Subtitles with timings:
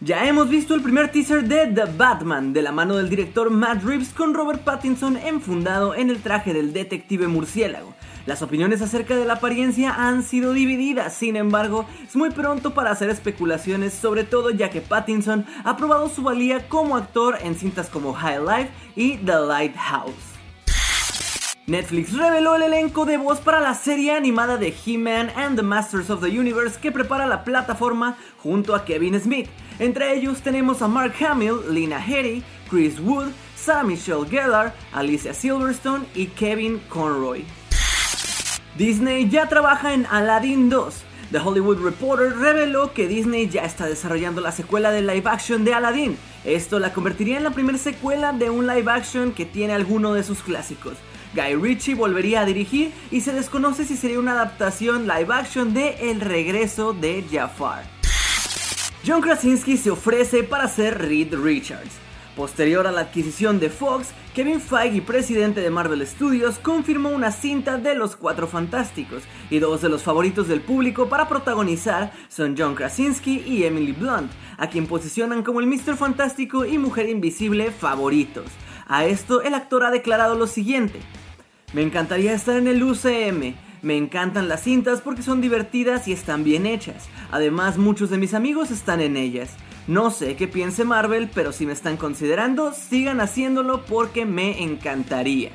[0.00, 3.82] Ya hemos visto el primer teaser de The Batman de la mano del director Matt
[3.82, 7.94] Reeves con Robert Pattinson enfundado en el traje del detective murciélago.
[8.24, 12.92] Las opiniones acerca de la apariencia han sido divididas, sin embargo, es muy pronto para
[12.92, 17.88] hacer especulaciones, sobre todo ya que Pattinson ha probado su valía como actor en cintas
[17.88, 20.38] como High Life y The Lighthouse.
[21.66, 26.08] Netflix reveló el elenco de voz para la serie animada de He-Man and the Masters
[26.08, 29.50] of the Universe que prepara la plataforma junto a Kevin Smith.
[29.78, 36.04] Entre ellos tenemos a Mark Hamill, Lina Headey, Chris Wood, Sarah Michelle Gellar, Alicia Silverstone
[36.14, 37.44] y Kevin Conroy.
[38.76, 41.04] Disney ya trabaja en Aladdin 2.
[41.30, 45.74] The Hollywood Reporter reveló que Disney ya está desarrollando la secuela de live action de
[45.74, 46.16] Aladdin.
[46.44, 50.22] Esto la convertiría en la primera secuela de un live action que tiene alguno de
[50.22, 50.94] sus clásicos.
[51.34, 56.10] Guy Ritchie volvería a dirigir y se desconoce si sería una adaptación live action de
[56.10, 57.97] El regreso de Jafar.
[59.06, 61.92] John Krasinski se ofrece para ser Reed Richards.
[62.36, 67.78] Posterior a la adquisición de Fox, Kevin Feige, presidente de Marvel Studios, confirmó una cinta
[67.78, 72.74] de Los Cuatro Fantásticos, y dos de los favoritos del público para protagonizar son John
[72.74, 75.96] Krasinski y Emily Blunt, a quien posicionan como el Mr.
[75.96, 78.46] Fantástico y Mujer Invisible favoritos.
[78.86, 81.00] A esto el actor ha declarado lo siguiente,
[81.72, 86.44] me encantaría estar en el UCM, me encantan las cintas porque son divertidas y están
[86.44, 87.08] bien hechas.
[87.30, 89.50] Además, muchos de mis amigos están en ellas.
[89.86, 95.50] No sé qué piense Marvel, pero si me están considerando, sigan haciéndolo porque me encantaría.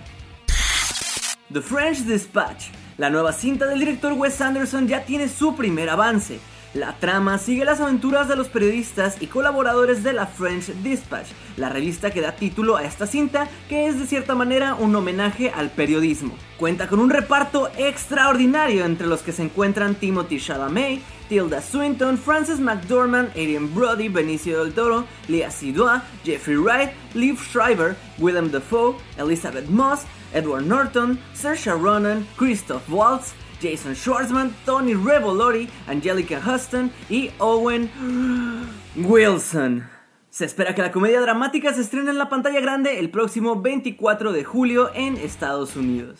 [1.51, 2.65] The French Dispatch.
[2.97, 6.39] La nueva cinta del director Wes Anderson ya tiene su primer avance.
[6.73, 11.69] La trama sigue las aventuras de los periodistas y colaboradores de la French Dispatch, la
[11.69, 15.69] revista que da título a esta cinta, que es de cierta manera un homenaje al
[15.69, 16.33] periodismo.
[16.57, 22.59] Cuenta con un reparto extraordinario entre los que se encuentran Timothy Chalamet, Tilda Swinton, Frances
[22.59, 29.69] McDormand, Adrian Brody, Benicio del Toro, Leah Seydoux, Jeffrey Wright, Liv Schreiber, Willem Dafoe, Elizabeth
[29.69, 37.89] Moss, Edward Norton, Saoirse Ronan, Christoph Waltz, Jason Schwartzman, Tony Revolori, Angelica Huston y Owen
[38.95, 39.87] Wilson.
[40.29, 44.31] Se espera que la comedia dramática se estrene en la pantalla grande el próximo 24
[44.31, 46.19] de julio en Estados Unidos.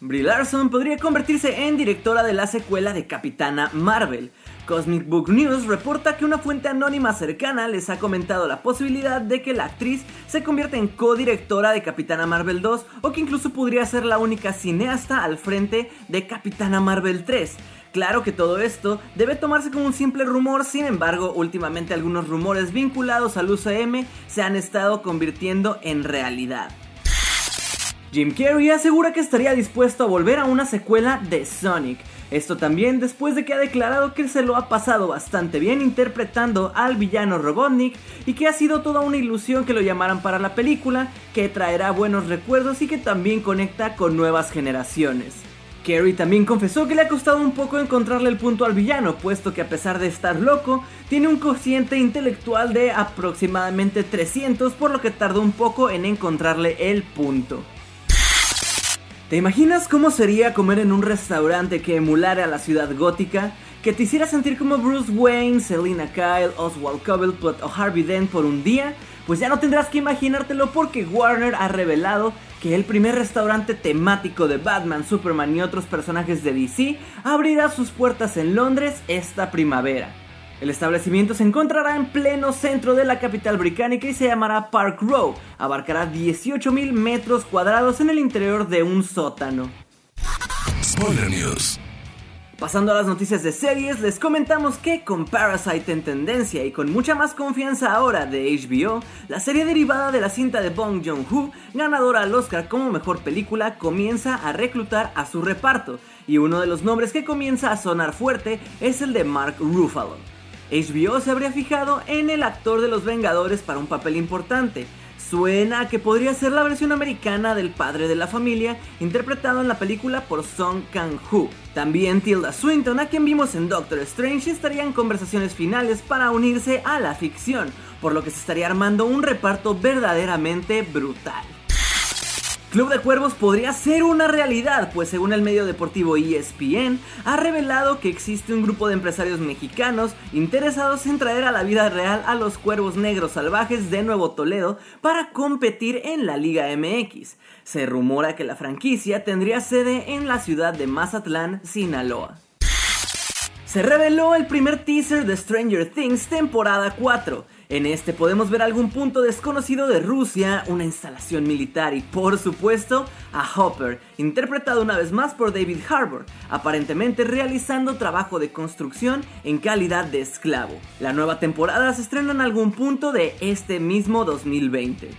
[0.00, 4.30] Brie Larson podría convertirse en directora de la secuela de Capitana Marvel.
[4.66, 9.42] Cosmic Book News reporta que una fuente anónima cercana les ha comentado la posibilidad de
[9.42, 13.84] que la actriz se convierta en co-directora de Capitana Marvel 2 o que incluso podría
[13.86, 17.56] ser la única cineasta al frente de Capitana Marvel 3.
[17.92, 22.72] Claro que todo esto debe tomarse como un simple rumor, sin embargo, últimamente algunos rumores
[22.72, 26.70] vinculados al UCM se han estado convirtiendo en realidad.
[28.14, 31.98] Jim Carrey asegura que estaría dispuesto a volver a una secuela de Sonic.
[32.30, 36.70] Esto también después de que ha declarado que se lo ha pasado bastante bien interpretando
[36.76, 40.54] al villano Robotnik y que ha sido toda una ilusión que lo llamaran para la
[40.54, 45.34] película, que traerá buenos recuerdos y que también conecta con nuevas generaciones.
[45.84, 49.52] Carey también confesó que le ha costado un poco encontrarle el punto al villano, puesto
[49.52, 55.00] que a pesar de estar loco, tiene un cociente intelectual de aproximadamente 300, por lo
[55.00, 57.64] que tardó un poco en encontrarle el punto.
[59.30, 63.52] ¿Te imaginas cómo sería comer en un restaurante que emulara la ciudad gótica?
[63.82, 68.44] Que te hiciera sentir como Bruce Wayne, Selina Kyle, Oswald Cobblepot o Harvey Dent por
[68.44, 68.94] un día?
[69.26, 74.46] Pues ya no tendrás que imaginártelo porque Warner ha revelado que el primer restaurante temático
[74.46, 80.23] de Batman, Superman y otros personajes de DC abrirá sus puertas en Londres esta primavera.
[80.60, 84.98] El establecimiento se encontrará en pleno centro de la capital británica y se llamará Park
[85.02, 85.34] Row.
[85.58, 89.68] Abarcará 18.000 metros cuadrados en el interior de un sótano.
[90.82, 91.80] Spoiler News.
[92.58, 96.92] Pasando a las noticias de series, les comentamos que con Parasite en tendencia y con
[96.92, 101.50] mucha más confianza ahora de HBO, la serie derivada de la cinta de Bong Joon-ho,
[101.74, 105.98] ganadora al Oscar como mejor película, comienza a reclutar a su reparto,
[106.28, 110.33] y uno de los nombres que comienza a sonar fuerte es el de Mark Ruffalo.
[110.70, 114.86] HBO se habría fijado en el actor de Los Vengadores para un papel importante.
[115.18, 119.78] Suena que podría ser la versión americana del padre de la familia, interpretado en la
[119.78, 121.48] película por Song Kang-ho.
[121.74, 126.82] También Tilda Swinton, a quien vimos en Doctor Strange, estaría en conversaciones finales para unirse
[126.84, 131.53] a la ficción, por lo que se estaría armando un reparto verdaderamente brutal.
[132.74, 138.00] Club de Cuervos podría ser una realidad, pues según el medio deportivo ESPN, ha revelado
[138.00, 142.34] que existe un grupo de empresarios mexicanos interesados en traer a la vida real a
[142.34, 147.36] los cuervos negros salvajes de Nuevo Toledo para competir en la Liga MX.
[147.62, 152.40] Se rumora que la franquicia tendría sede en la ciudad de Mazatlán, Sinaloa.
[153.66, 157.44] Se reveló el primer teaser de Stranger Things temporada 4.
[157.70, 163.06] En este podemos ver algún punto desconocido de Rusia, una instalación militar y por supuesto
[163.32, 169.58] a Hopper, interpretado una vez más por David Harbour, aparentemente realizando trabajo de construcción en
[169.58, 170.78] calidad de esclavo.
[171.00, 175.10] La nueva temporada se estrena en algún punto de este mismo 2020.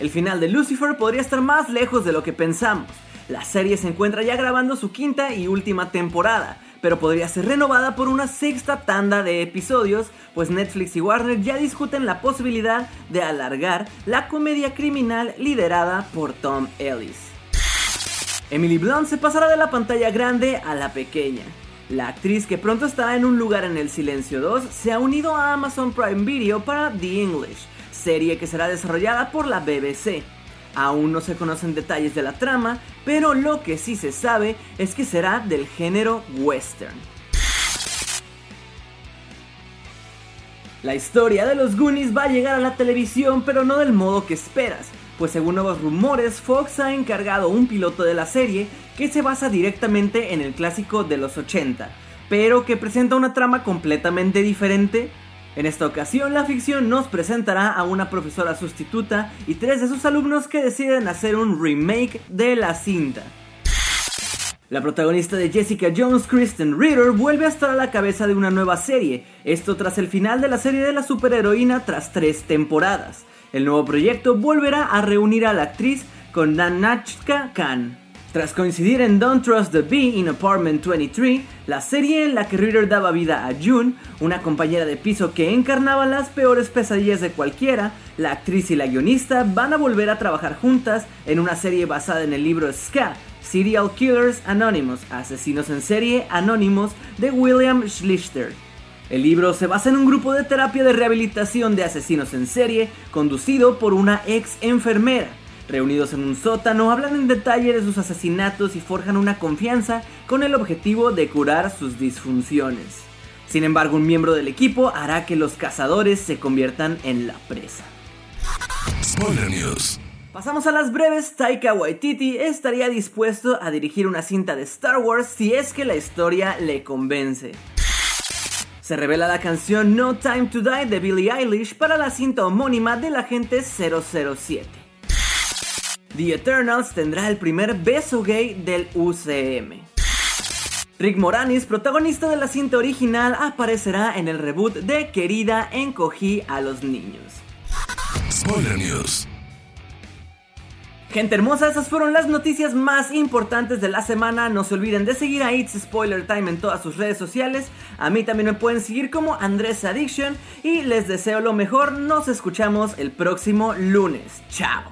[0.00, 2.88] El final de Lucifer podría estar más lejos de lo que pensamos.
[3.28, 7.96] La serie se encuentra ya grabando su quinta y última temporada, pero podría ser renovada
[7.96, 13.22] por una sexta tanda de episodios, pues Netflix y Warner ya discuten la posibilidad de
[13.22, 17.16] alargar la comedia criminal liderada por Tom Ellis.
[18.50, 21.44] Emily Blunt se pasará de la pantalla grande a la pequeña.
[21.88, 25.36] La actriz que pronto estará en un lugar en el Silencio 2 se ha unido
[25.36, 30.22] a Amazon Prime Video para The English, serie que será desarrollada por la BBC.
[30.74, 34.94] Aún no se conocen detalles de la trama, pero lo que sí se sabe es
[34.94, 36.94] que será del género western.
[40.82, 44.26] La historia de los Goonies va a llegar a la televisión, pero no del modo
[44.26, 48.66] que esperas, pues según nuevos rumores, Fox ha encargado un piloto de la serie
[48.96, 51.88] que se basa directamente en el clásico de los 80,
[52.28, 55.12] pero que presenta una trama completamente diferente
[55.54, 60.04] en esta ocasión, la ficción nos presentará a una profesora sustituta y tres de sus
[60.06, 63.22] alumnos que deciden hacer un remake de la cinta.
[64.70, 68.50] La protagonista de Jessica Jones, Kristen Ritter, vuelve a estar a la cabeza de una
[68.50, 73.26] nueva serie, esto tras el final de la serie de la superheroína tras tres temporadas.
[73.52, 78.01] El nuevo proyecto volverá a reunir a la actriz con Nanachka Khan.
[78.32, 82.56] Tras coincidir en Don't Trust the Bee in Apartment 23, la serie en la que
[82.56, 87.32] Ritter daba vida a June, una compañera de piso que encarnaba las peores pesadillas de
[87.32, 91.84] cualquiera, la actriz y la guionista van a volver a trabajar juntas en una serie
[91.84, 98.54] basada en el libro Ska, Serial Killers Anonymous, Asesinos en Serie Anónimos de William Schlichter.
[99.10, 102.88] El libro se basa en un grupo de terapia de rehabilitación de asesinos en serie
[103.10, 105.28] conducido por una ex enfermera
[105.72, 110.42] Reunidos en un sótano, hablan en detalle de sus asesinatos y forjan una confianza con
[110.42, 112.98] el objetivo de curar sus disfunciones.
[113.48, 117.84] Sin embargo, un miembro del equipo hará que los cazadores se conviertan en la presa.
[119.02, 119.98] Spoiler News.
[120.34, 121.36] Pasamos a las breves.
[121.36, 125.96] Taika Waititi estaría dispuesto a dirigir una cinta de Star Wars si es que la
[125.96, 127.52] historia le convence.
[128.82, 132.98] Se revela la canción No Time to Die de Billie Eilish para la cinta homónima
[132.98, 134.81] del agente 007.
[136.16, 139.80] The Eternals tendrá el primer beso gay del UCM.
[140.98, 146.60] Rick Moranis, protagonista de la cinta original, aparecerá en el reboot de Querida encogí a
[146.60, 147.24] los niños.
[148.30, 149.26] Spoiler News.
[151.10, 154.48] Gente hermosa, esas fueron las noticias más importantes de la semana.
[154.48, 157.66] No se olviden de seguir a It's Spoiler Time en todas sus redes sociales.
[157.98, 160.36] A mí también me pueden seguir como Andrés Addiction.
[160.62, 161.92] Y les deseo lo mejor.
[161.92, 164.42] Nos escuchamos el próximo lunes.
[164.48, 164.91] Chao.